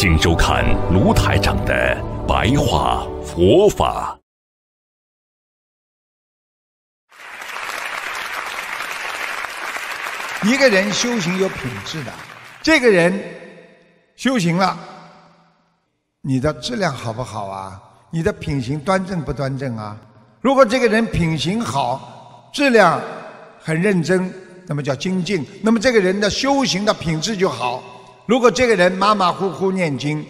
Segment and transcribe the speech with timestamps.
[0.00, 4.16] 请收看卢台长的白话佛法。
[10.44, 12.12] 一个人修行有品质的，
[12.62, 13.12] 这个人
[14.14, 14.78] 修行了，
[16.20, 17.82] 你的质量好不好啊？
[18.12, 19.98] 你的品行端正不端正啊？
[20.40, 23.02] 如果这个人品行好，质量
[23.60, 24.32] 很认真。
[24.64, 27.82] 那么叫精进，那么这个人的修行的品质就好。
[28.28, 30.22] 如果这个人马马虎虎念经，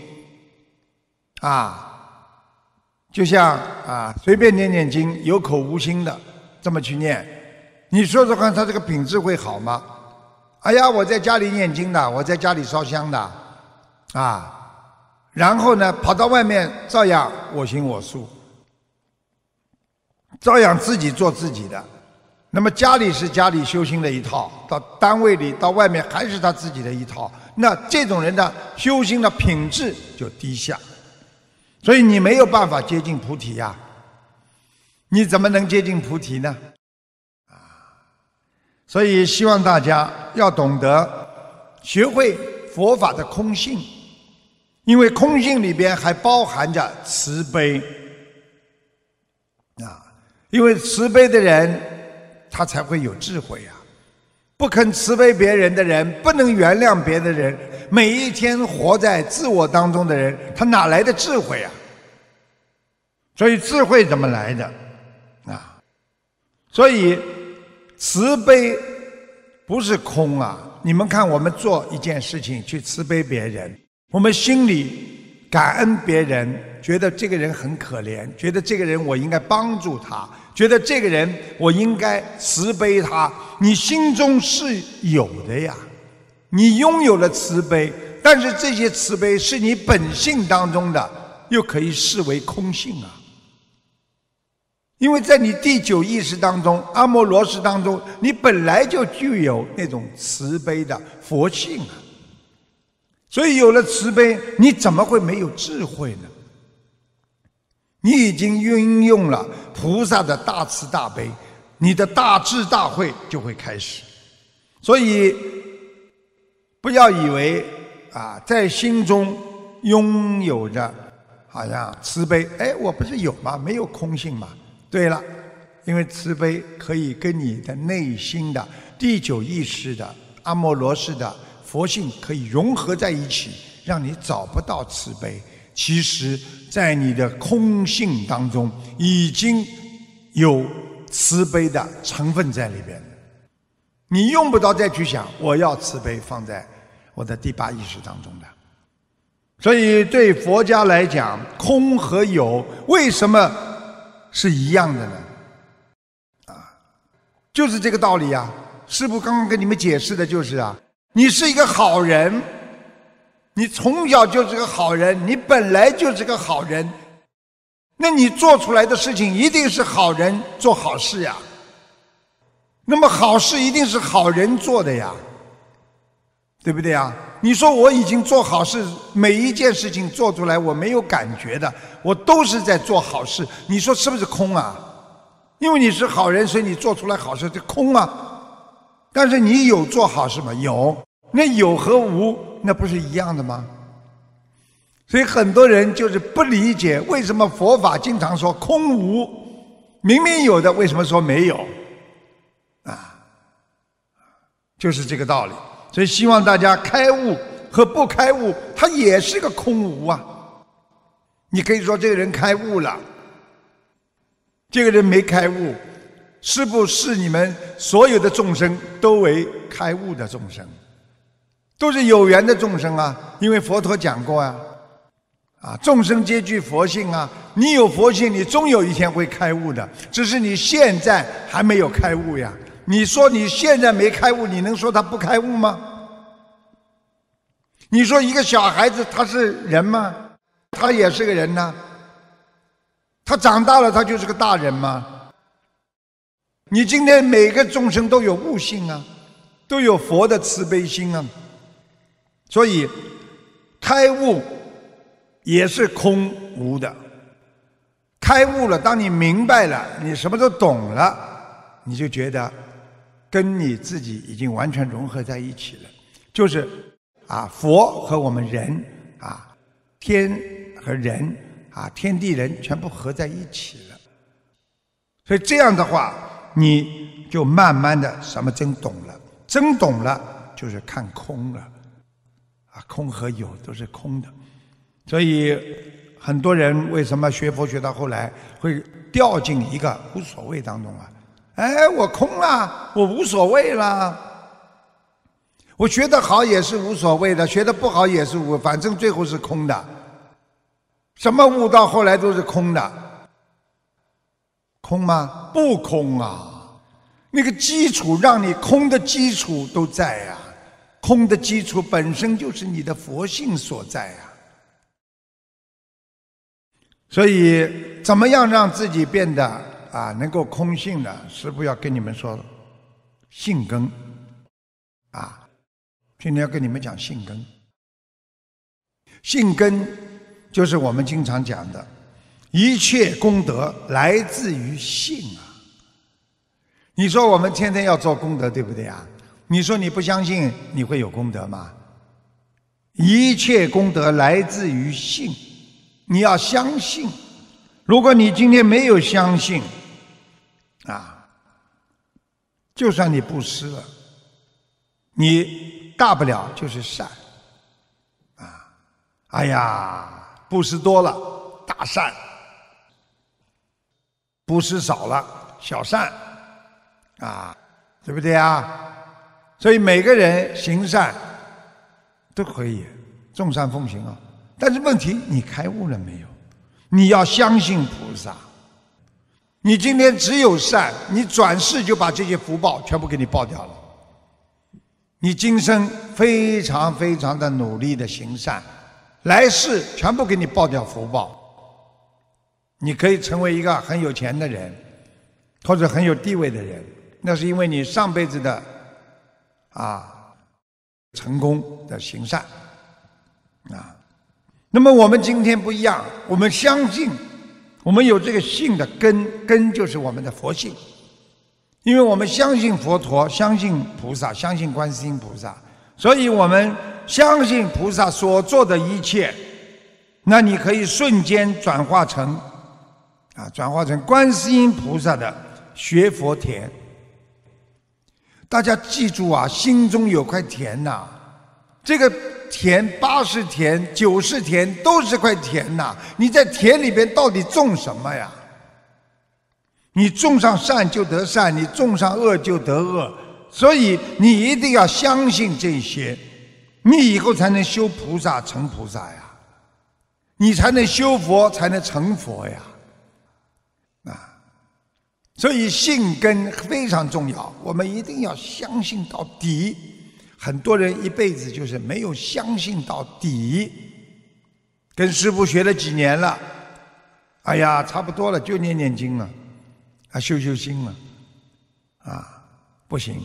[1.41, 1.98] 啊，
[3.11, 6.20] 就像啊随便念念经，有口无心的
[6.62, 7.27] 这么去念，
[7.89, 9.83] 你说说看，他这个品质会好吗？
[10.61, 13.31] 哎呀，我在家里念经的，我在家里烧香的，
[14.12, 14.70] 啊，
[15.33, 18.28] 然后呢跑到外面照样我行我素，
[20.41, 21.84] 照样自己做自己的。
[22.50, 27.28] 那么家里是家里修行的一套，到单位里、到外面还是他自己的一套。
[27.61, 30.78] 那这种人的修行的品质就低下，
[31.83, 33.77] 所以你没有办法接近菩提呀。
[35.09, 36.56] 你怎么能接近菩提呢？
[37.48, 37.56] 啊，
[38.87, 41.28] 所以希望大家要懂得
[41.83, 43.81] 学会佛法的空性，
[44.84, 47.83] 因为空性里边还包含着慈悲
[49.83, 50.06] 啊，
[50.50, 51.97] 因为慈悲的人。
[52.50, 53.72] 他才会有智慧呀！
[54.59, 57.56] 不肯慈悲别人的人，不能原谅别的人，
[57.89, 61.70] 每一天活在自我当中的人，他哪来的智慧啊？
[63.37, 64.65] 所以智慧怎么来的
[65.47, 65.78] 啊？
[66.73, 67.17] 所以
[67.97, 68.77] 慈悲
[69.65, 70.59] 不是空啊！
[70.82, 73.78] 你们看，我们做一件事情去慈悲别人，
[74.11, 80.28] 我们心里感恩别人，觉得这个人很可怜，觉得这个人我应该帮助他。
[80.58, 83.32] 觉得这个人，我应该慈悲他。
[83.60, 85.72] 你心中是有的呀，
[86.50, 87.92] 你拥有了慈悲，
[88.24, 91.08] 但是这些慈悲是你本性当中的，
[91.48, 93.20] 又可以视为空性啊。
[94.98, 101.94] 因为在你第九意识当中，阿摩罗什当中，你本来就具有那种慈悲的佛性啊。
[103.28, 106.28] 所以有了慈悲，你怎么会没有智慧呢？
[108.00, 111.31] 你已经运用了菩萨的大慈大悲，
[111.78, 114.03] 你的大智大慧就会开始。
[114.81, 115.34] 所以，
[116.81, 117.64] 不要以为
[118.12, 119.37] 啊，在心中
[119.82, 120.94] 拥有着
[121.48, 123.58] 好像慈悲，哎，我不是有吗？
[123.58, 124.48] 没有空性吗？
[124.88, 125.22] 对了，
[125.84, 128.66] 因为慈悲可以跟你的内心的
[128.97, 130.14] 第九意识的
[130.44, 133.50] 阿摩罗氏的佛性可以融合在一起，
[133.84, 135.42] 让你找不到慈悲。
[135.78, 136.37] 其实，
[136.69, 138.69] 在你的空性当中，
[138.99, 139.65] 已经
[140.33, 140.66] 有
[141.09, 143.00] 慈悲的成分在里边
[144.09, 146.67] 你用不着再去想，我要慈悲放在
[147.15, 148.47] 我的第八意识当中的。
[149.61, 153.49] 所以，对佛家来讲，空和有为什么
[154.33, 155.12] 是一样的呢？
[156.47, 156.75] 啊，
[157.53, 158.50] 就是这个道理呀。
[158.88, 160.77] 师父刚刚跟你们解释的就是啊，
[161.12, 162.43] 你是一个好人。
[163.58, 166.88] 你从小就是个好人，你本来就是个好人，
[167.96, 171.36] 那你做出来的事情一定是好人做好事呀。
[172.84, 175.12] 那么好事一定是好人做的呀，
[176.62, 177.12] 对不对呀？
[177.41, 184.78] 你说我已经做好事，每一件事情做出来我没有感觉的，我都是在做好事，你说是不是空啊？
[185.58, 188.08] 因为你是好人，所以你做出来好事就空啊。
[189.12, 190.54] 但是你有做好事吗？
[190.54, 190.96] 有。
[191.31, 193.66] 那有和无，那不是一样的吗？
[195.06, 199.26] 所以很多人就是不理解，为什么佛法经常说空无，
[200.02, 201.67] 明明有的，为什么说没有？
[202.82, 203.14] 啊，
[204.79, 205.52] 就是这个道理。
[205.91, 207.37] 所以希望大家开悟
[207.70, 210.23] 和不开悟，它也是个空无啊。
[211.49, 212.94] 你可以说这个人开悟了，
[214.70, 215.75] 这个人没开悟，
[216.43, 220.69] 是不是你们所有的众生都为开悟的众生？
[221.78, 224.56] 都是有缘的众生啊，因为佛陀讲过啊，
[225.60, 232.52] 啊，众生皆具佛性啊，你有佛性，你终有一天会开悟的，只是你现在还没有开悟呀。
[232.84, 235.78] 你说你现在没开悟，你能说他不开悟吗？
[237.90, 240.14] 你说一个小孩子他是人吗？
[240.72, 241.72] 他也是个人呐。
[243.25, 245.06] 他长大了，他就是个大人吗？
[246.70, 249.02] 你今天每个众生都有悟性啊，
[249.69, 251.25] 都有佛的慈悲心啊，
[252.49, 252.89] 所以
[253.81, 254.43] 开悟
[255.43, 256.95] 也是空无的。
[258.21, 261.17] 开悟了，当你明白了，你什么都懂了，
[261.85, 262.53] 你就觉得
[263.31, 265.91] 跟你自己已经完全融合在一起了，
[266.33, 266.69] 就是
[267.27, 268.85] 啊，佛和我们人
[269.19, 269.55] 啊，
[270.00, 270.41] 天
[270.85, 271.37] 和人。
[271.71, 273.97] 啊，天地人全部合在一起了，
[275.25, 276.12] 所以这样的话，
[276.53, 279.15] 你就慢慢的什么真懂了，
[279.47, 280.21] 真懂了
[280.56, 281.69] 就是看空了，
[282.86, 284.28] 空和有都是空的，
[285.06, 285.58] 所以
[286.19, 291.10] 很多人为什么学佛学到后来会掉进一个无所谓当中啊？
[291.56, 294.16] 哎，我空了，我无所谓了，
[295.76, 299.84] 我学得好也是无所谓的，学得不好也是无，反正最后是空的。
[301.16, 302.92] 什么悟到后来都是空的，
[304.80, 305.50] 空吗？
[305.52, 306.54] 不空啊！
[307.30, 310.38] 那个基础让你空的基础都在呀，
[311.00, 314.33] 空的基础本身就是你的佛性所在呀。
[317.09, 319.45] 所以，怎么样让自己变得
[319.91, 321.17] 啊能够空性呢？
[321.29, 322.39] 师父要跟你们说，
[323.31, 323.91] 性根
[325.12, 325.49] 啊，
[326.19, 327.45] 今天要跟你们讲性根，
[329.23, 329.87] 性根。
[330.50, 331.87] 就是我们经常讲的，
[332.50, 335.45] 一切功德来自于性啊。
[336.95, 339.06] 你说我们天天要做功德，对不对啊？
[339.49, 341.73] 你说你不相信你会有功德吗？
[342.93, 345.35] 一切功德来自于信，
[346.06, 347.09] 你要相信。
[347.85, 349.62] 如果你今天没有相信，
[350.85, 351.27] 啊，
[352.75, 353.83] 就算你布施了，
[355.15, 357.06] 你大不了就是善，
[358.37, 358.71] 啊，
[359.29, 360.15] 哎呀。
[360.50, 361.15] 布施多了，
[361.67, 362.11] 大善；
[364.47, 365.23] 布施少了，
[365.61, 366.11] 小善。
[367.19, 367.55] 啊，
[368.03, 368.98] 对不对啊？
[369.58, 371.14] 所以每个人行善
[372.34, 372.84] 都可以，
[373.34, 374.16] 众善奉行啊。
[374.58, 376.26] 但是问题，你开悟了没有？
[376.88, 378.37] 你要相信菩萨。
[379.60, 383.70] 你今天只有善，你转世就把这些福报全部给你报掉了。
[385.19, 388.62] 你今生非常非常的努力的行善。
[389.25, 391.37] 来世全部给你报掉福报，
[392.78, 394.72] 你可以成为一个很有钱的人，
[395.64, 396.82] 或者很有地位的人，
[397.20, 398.62] 那是因为你上辈子的
[399.70, 400.35] 啊
[401.12, 402.44] 成功的行善
[403.70, 403.97] 啊。
[404.70, 407.11] 那么我们今天不一样，我们相信，
[407.82, 410.75] 我们有这个信的根，根就是我们的佛性，
[411.82, 415.56] 因为我们相信佛陀，相信菩萨，相信观世音菩萨，
[415.97, 416.75] 所以我们。
[417.09, 419.35] 相信菩萨所做的一切，
[420.25, 422.38] 那你可以瞬间转化成，
[423.35, 425.35] 啊，转化成观世音菩萨的
[425.75, 426.71] 学佛田。
[428.49, 431.06] 大家记住啊，心中有块田呐，
[431.85, 432.11] 这个
[432.50, 435.95] 田八十田、九十田都是块田呐。
[436.17, 438.31] 你在田里边到底种什么呀？
[439.93, 443.12] 你种上善就得善，你种上恶就得恶，
[443.50, 446.17] 所以你一定要相信这些。
[446.83, 449.25] 你以后才能修菩萨成菩萨呀，
[450.39, 452.62] 你才能修佛才能成佛呀，
[455.38, 459.76] 所以信根非常重要，我们一定要相信到底。
[460.37, 463.71] 很多人一辈子就是没有相信到底，
[464.97, 466.37] 跟师傅学了几年了，
[467.42, 469.30] 哎呀，差不多了，就念念经了，
[470.11, 470.95] 啊，修修心了，
[471.99, 472.45] 啊，
[472.88, 473.23] 不行，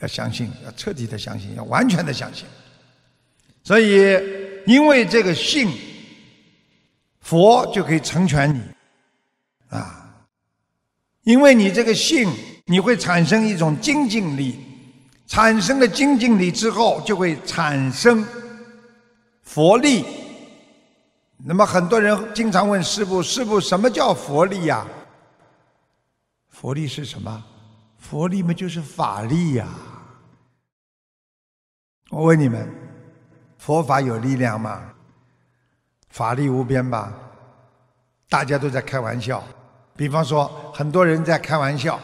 [0.00, 2.44] 要相信，要彻底的相信，要完全的相信。
[3.64, 4.18] 所以，
[4.66, 5.70] 因为这个信，
[7.20, 8.60] 佛就可以成全你，
[11.22, 12.28] 因为你这个信，
[12.66, 14.58] 你会产生一种精进力，
[15.26, 18.24] 产生了精进力之后，就会产生
[19.42, 20.04] 佛力。
[21.36, 24.86] 那么很多人经常问师父：“师父，什么叫佛力呀？”
[26.50, 27.44] 佛力是什么？
[27.98, 29.68] 佛力嘛，就是法力呀。
[32.10, 32.68] 我问你们。
[33.58, 34.90] 佛法有力量吗？
[36.08, 37.12] 法力无边吧？
[38.26, 39.44] 大家都在开玩笑。
[39.96, 41.98] 比方说，很多人在开玩笑，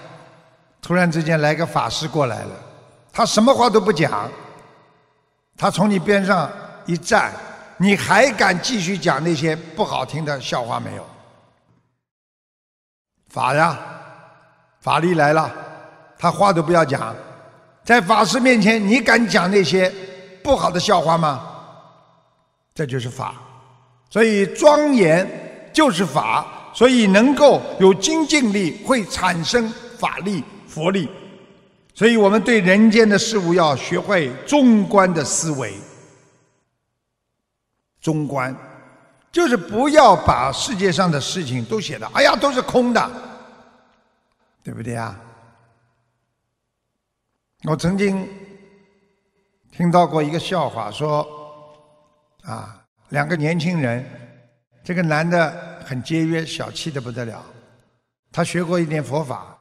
[0.82, 2.50] 突然之间来个法师过来了，
[3.12, 4.30] 他什么话都不讲，
[5.56, 6.50] 他从你边上
[6.84, 7.32] 一站，
[7.78, 11.06] 你还敢继续讲那些不好听的笑话没有？
[13.28, 13.78] 法呀，
[14.80, 15.50] 法力来了，
[16.18, 17.14] 他话都不要讲，
[17.84, 19.92] 在法师面前，你敢讲那些？
[20.42, 21.44] 不好的笑话吗？
[22.72, 23.34] 这就是法，
[24.08, 29.66] 所以庄严就是法，所以能够有精进力，会产生
[29.98, 31.08] 法力、佛力。
[31.94, 35.72] 所以我们对人间的事物要学会中观的思维。
[37.98, 38.54] 中观
[39.32, 43.10] 就是不要把世界上的事情都写的，哎呀，都是空的，
[44.62, 45.18] 对不对啊？
[47.64, 48.28] 我曾经
[49.72, 51.26] 听到过一个笑话，说
[52.42, 54.04] 啊，两个年轻人，
[54.84, 57.40] 这个男的很节约，小气的不得了，
[58.32, 59.56] 他学过一点佛法。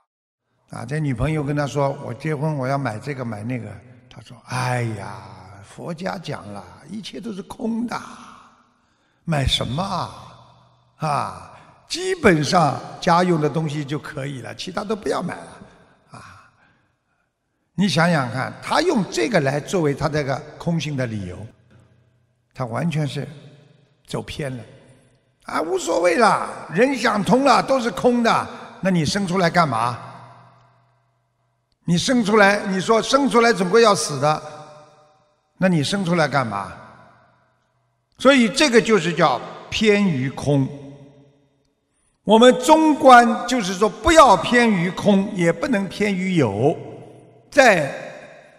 [0.72, 3.72] 啊，这女朋友跟他说：“我结婚我要买这个买那个。”
[4.10, 5.22] 他说：“哎呀，
[5.64, 7.96] 佛家讲了一切都是空的，
[9.24, 11.08] 买什么啊？
[11.08, 11.52] 啊，
[11.88, 15.62] 基本上家用的东西就可以了，其他都不要买了。
[16.10, 16.50] 啊，
[17.76, 21.38] 你想想看，他用这个来作为他这个空性的理由，
[22.52, 23.28] 他完全是
[24.08, 24.64] 走偏了。
[25.46, 28.48] 啊，无所谓了，人想通了都是空的，
[28.82, 29.98] 那你生出来干嘛？”
[31.88, 34.42] 你生出来，你说生出来总归要死的，
[35.60, 36.74] 那你生出来干嘛？
[38.18, 40.68] 所以这个就是叫偏于空。
[42.24, 46.76] 我们中观就是说，不要偏于空，也不能偏于有，
[47.52, 47.94] 在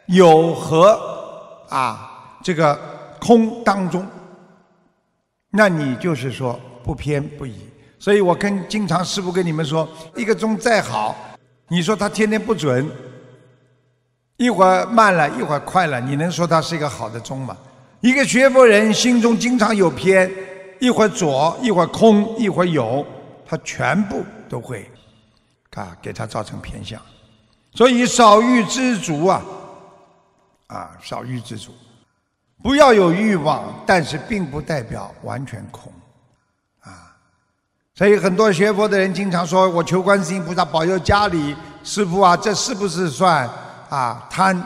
[0.06, 0.96] 有和
[1.68, 2.78] 啊这个
[3.18, 4.06] 空当中，
[5.50, 7.54] 那你就是说不偏不倚。
[7.98, 11.16] 所以我跟经常师傅跟你们说，一个钟再好，
[11.66, 12.88] 你说它天天不准。
[14.36, 17.56] 一会儿慢了一会儿快了，你能说它是一个好的钟吗？
[18.00, 20.30] 一个学佛人心中经常有偏，
[20.78, 23.04] 一会儿左一会儿空一会儿有，
[23.46, 24.88] 他全部都会
[25.74, 27.00] 啊给他造成偏向。
[27.72, 29.42] 所以少欲知足啊，
[30.66, 31.72] 啊少欲知足，
[32.62, 35.90] 不要有欲望，但是并不代表完全空。
[37.96, 43.48] 所以很多学佛的人经常说：“我求观世音菩萨保佑家里，师傅啊，这是不是算？”
[43.88, 44.62] 啊，贪！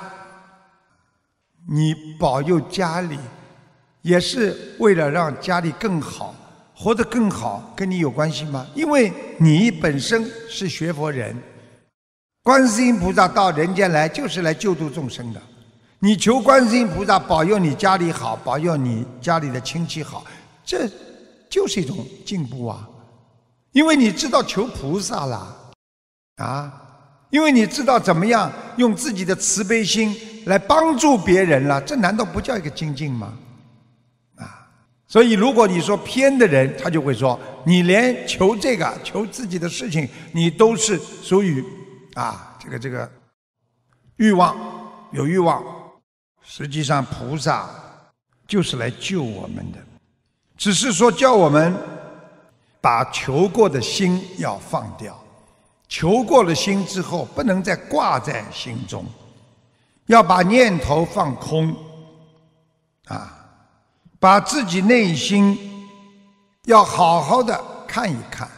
[1.68, 3.16] 你保佑家里，
[4.02, 6.34] 也是为了让家里更好，
[6.74, 8.66] 活得更好，跟你有关系吗？
[8.74, 11.36] 因为你本身是学佛人，
[12.42, 15.40] 观世音菩萨到人间来就是来救度众生的。
[16.00, 20.24] 你求观世音菩萨保佑你家里好，保佑你家里的亲戚好，
[20.64, 20.90] 这
[21.48, 22.88] 就是一种进步啊！
[23.72, 25.72] 因为你知道求菩萨了，
[26.36, 26.86] 啊。
[27.30, 33.32] 因为你知道怎么样用自己的慈悲心来帮助别人了，这难道不叫一个精进吗？
[34.34, 34.66] 啊！
[35.06, 41.64] 所以如果你说偏的人，他就会说你连求这个求自己的事情，你都是属于
[42.14, 43.08] 啊这个这个
[44.16, 44.56] 欲望
[45.12, 45.62] 有欲望。
[46.42, 47.70] 实际上菩萨
[48.48, 49.78] 就是来救我们的，
[50.56, 51.72] 只是说叫我们
[52.80, 55.18] 把求过的心要放掉。
[55.88, 59.04] 求过了心之后，不能再挂在心中，
[60.06, 61.74] 要把念头放空，
[63.06, 63.36] 啊，
[64.20, 65.88] 把自己内心
[66.66, 68.48] 要好好的看一看，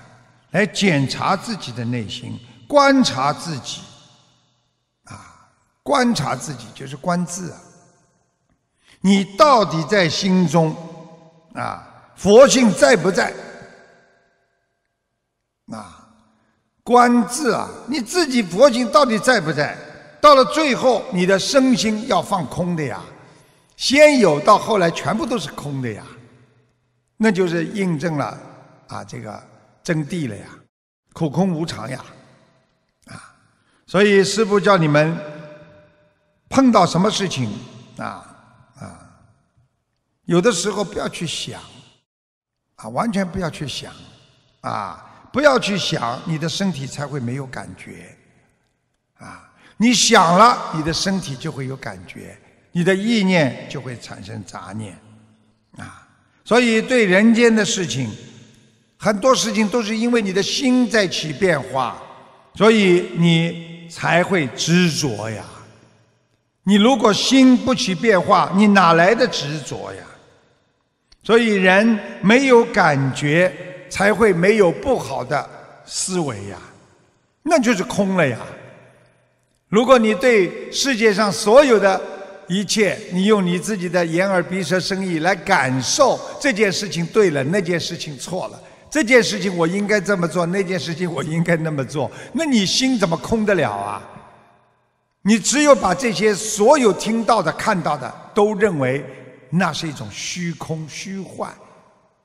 [0.50, 2.38] 来检查自己的内心，
[2.68, 3.80] 观察自己，
[5.04, 5.48] 啊，
[5.82, 7.58] 观察自己就是观自啊，
[9.00, 10.76] 你到底在心中
[11.54, 13.32] 啊，佛性在不在？
[15.72, 16.00] 啊？
[16.84, 19.78] 观自啊，你自己佛性到底在不在？
[20.20, 23.00] 到了最后，你的身心要放空的呀，
[23.76, 26.04] 先有到后来全部都是空的呀，
[27.16, 28.38] 那就是印证了
[28.88, 29.42] 啊这个
[29.82, 30.46] 真谛了呀，
[31.12, 32.04] 苦空无常呀，
[33.06, 33.34] 啊，
[33.86, 35.16] 所以师父叫你们
[36.48, 37.52] 碰到什么事情
[37.96, 38.26] 啊
[38.78, 39.06] 啊，
[40.24, 41.60] 有的时候不要去想，
[42.76, 43.92] 啊，完全不要去想，
[44.62, 45.08] 啊。
[45.32, 48.14] 不要去想，你的身体才会没有感觉，
[49.18, 49.48] 啊！
[49.78, 52.36] 你想了，你的身体就会有感觉，
[52.70, 54.96] 你的意念就会产生杂念，
[55.78, 56.06] 啊！
[56.44, 58.10] 所以对人间的事情，
[58.98, 62.00] 很多事情都是因为你的心在起变化，
[62.54, 65.42] 所以你才会执着呀。
[66.64, 70.04] 你如果心不起变化，你哪来的执着呀？
[71.24, 73.52] 所以人没有感觉。
[73.92, 75.46] 才会没有不好的
[75.84, 76.56] 思维呀，
[77.42, 78.38] 那就是空了呀。
[79.68, 82.00] 如果你对世界上所有的
[82.46, 88.58] 一切，你用你自己的眼耳鼻舌身意来感受这件事情对了，那件事情错了，
[88.90, 94.02] 这件事情我应该这么做，那件事情我应该那么做，那你心怎么空得了啊？
[95.20, 99.04] 你只有把这些所有听到的、看到的，都认为
[99.50, 101.52] 那是一种虚空虚幻。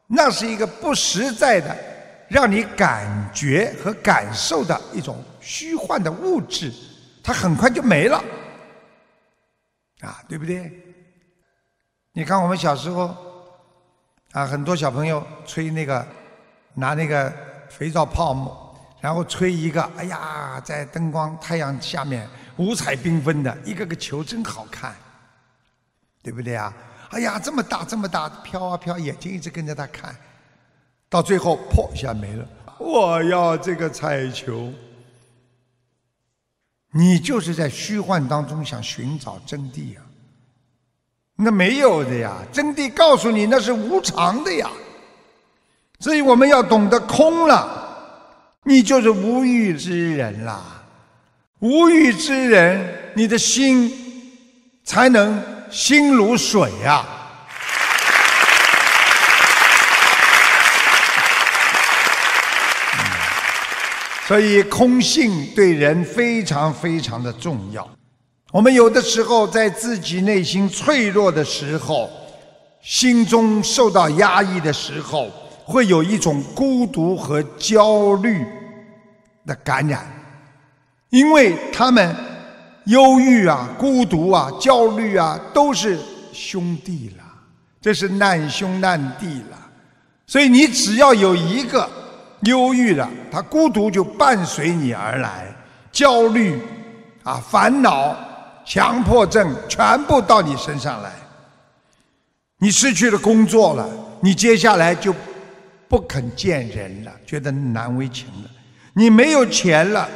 [0.07, 1.77] 那是一个不实在的，
[2.29, 6.73] 让你感觉和感受的一种虚幻的物质，
[7.21, 8.23] 它很快就没了，
[9.99, 10.71] 啊，对不对？
[12.13, 13.15] 你看我们小时候，
[14.31, 16.07] 啊，很多小朋友吹那个，
[16.73, 17.31] 拿那个
[17.69, 24.95] 肥皂泡沫，然后吹一个，哎呀，在灯光太阳下面五彩缤纷的一个个球，真好看，
[26.23, 26.73] 对不对啊？
[27.09, 30.13] 哎呀，这么大这么大，飘啊飘，眼睛一直跟着它看，
[31.09, 32.45] 到最后破一下没了。
[32.77, 34.71] 我要这个彩球，
[36.91, 40.03] 你就是在虚幻当中想寻找真谛啊。
[41.37, 44.69] 那没有的呀，真谛告诉你那是无常的呀。
[45.99, 48.27] 所以我们要懂得空了，
[48.63, 50.83] 你就是无欲之人啦。
[51.59, 53.91] 无欲之人，你的心
[54.83, 55.56] 才能。
[55.69, 57.05] 心如水呀，
[64.25, 67.88] 所以空性对人非常非常的重要。
[68.51, 72.09] 我们有的时候在自己内心脆弱的时候，
[72.81, 75.29] 心中受到压抑的时候，
[75.65, 78.45] 会有一种孤独和焦虑
[79.45, 80.05] 的感染，
[81.09, 82.26] 因为他们。
[82.88, 86.00] 忧郁啊，孤独啊，焦虑啊，都是
[86.32, 87.24] 兄弟了，
[87.82, 89.58] 这是难兄难弟了。
[90.25, 91.89] 所以你只要有一个
[92.41, 95.53] 忧郁了，他孤独就伴随你而来，
[95.91, 96.62] 焦虑
[97.24, 98.15] 啊，烦恼、
[98.65, 101.12] 强迫症全部到你身上来。
[102.60, 103.88] 你失去了工作了，
[104.22, 105.13] 你接下来就
[105.89, 108.50] 不肯见人了，觉得难为情了。
[108.94, 110.08] 你没有钱了。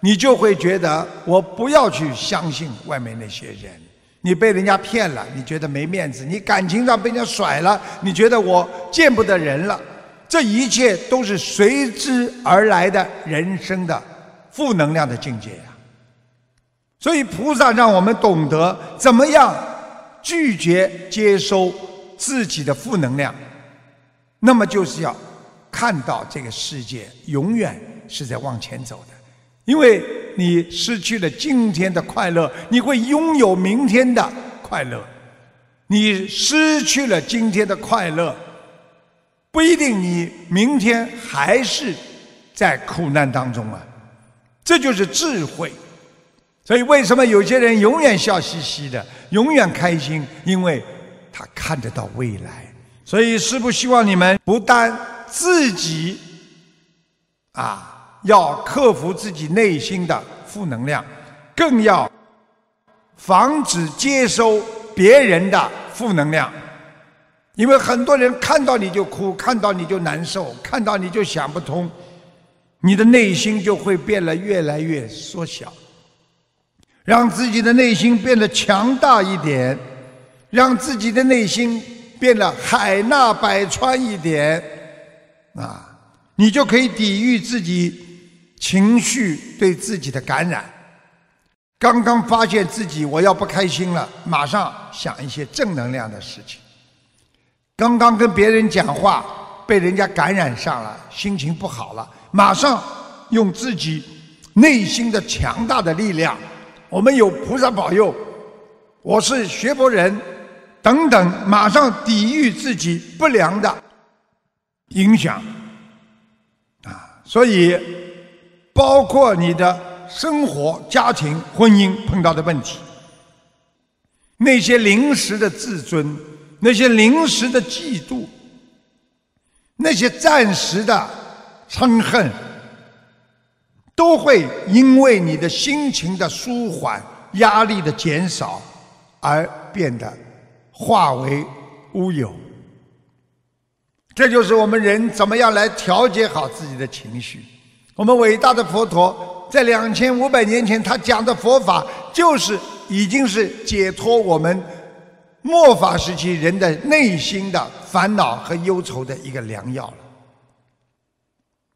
[0.00, 3.72] 你就会觉得我不要去相信外面那些人，
[4.20, 9.80] 你被人家骗了，你觉得没面子；你感情上被人家甩了，你觉得我见不得人了。
[10.28, 14.02] 这一切都是随之而来的人生的
[14.50, 15.64] 负能量的境界呀。
[17.00, 19.56] 所以菩萨让我们懂得怎么样
[20.20, 21.72] 拒绝接收
[22.16, 23.34] 自己的负能量，
[24.40, 25.16] 那么就是要
[25.70, 29.17] 看到这个世界永远是在往前走的。
[29.68, 30.02] 因为
[30.34, 35.06] 你失去了今天的快乐，你会拥有明天的快乐。
[35.88, 38.34] 你失去了今天的快乐，
[39.50, 41.94] 不一定你明天还是
[42.54, 43.78] 在苦难当中啊。
[44.64, 45.70] 这就是智慧。
[46.64, 50.26] 所以，为什么有些人永远笑嘻嘻的，永远开心？
[50.46, 50.82] 因为
[51.30, 52.72] 他看得到未来。
[53.04, 56.18] 所以，师父希望你们不但自己
[57.52, 57.96] 啊。
[58.22, 61.04] 要克服自己内心的负能量，
[61.54, 62.10] 更要
[63.16, 64.60] 防止接收
[64.94, 66.52] 别人的负能量。
[67.54, 71.90] 因为很多人看到你就哭，看到你就难受，看到你就想不通，
[72.80, 75.72] 你的内心就会变得越来越缩小。
[77.04, 79.78] 让自己的内心变得强大一点，
[80.50, 81.82] 让自己的内心
[82.20, 84.62] 变得海纳百川一点，
[85.54, 85.98] 啊，
[86.36, 88.04] 你就可以抵御自己。
[88.68, 90.62] 情绪对自己的感染，
[91.78, 96.60] 刚刚发现自己我要不开心了，马上想一些正能量的事情。
[97.78, 99.24] 刚刚跟别人讲话
[99.66, 102.82] 被人家感染上了，心情不好了，马上
[103.30, 104.04] 用自己
[104.52, 106.36] 内心的强大的力量，
[106.90, 108.14] 我们有菩萨保佑，
[109.00, 110.14] 我是学佛人，
[110.82, 113.82] 等等，马上抵御自己不良的
[114.88, 115.42] 影响
[116.84, 118.06] 啊，所以。
[118.78, 122.78] 包括你的生活、家庭、婚姻碰到的问题，
[124.36, 126.16] 那些临时的自尊，
[126.60, 128.24] 那些临时的嫉妒，
[129.74, 131.10] 那些暂时的
[131.68, 132.30] 嗔恨，
[133.96, 138.62] 都会因为你的心情的舒缓、压力的减少
[139.18, 140.16] 而变得
[140.70, 141.44] 化为
[141.94, 142.32] 乌有。
[144.14, 147.44] 这就是我们人怎么样来调节好自己的情绪。
[147.98, 152.56] 我们伟大的佛陀在两千五百年前，他讲的佛法就是
[152.88, 154.62] 已经是解脱我们
[155.42, 159.94] 末法时期人的内心的烦恼和忧愁的一个良药了。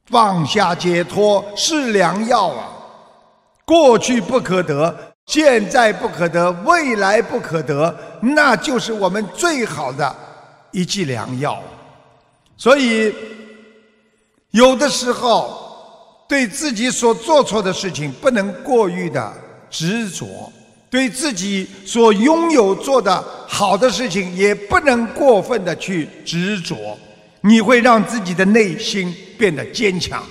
[0.06, 2.70] 放下解脱是良药啊！
[3.64, 10.14] 过去不可得，现在不可得，未来不可得，那就是我们最好的
[10.70, 11.60] 一剂良药。
[12.56, 13.12] 所以，
[14.52, 15.71] 有的时候。
[16.32, 19.30] 对自己所做错的事情不能过于的
[19.68, 20.50] 执着，
[20.88, 26.98] 对自己所拥有做的好的事情也不能过分的去执着，
[27.42, 30.24] 你会让自己的内心变得坚强。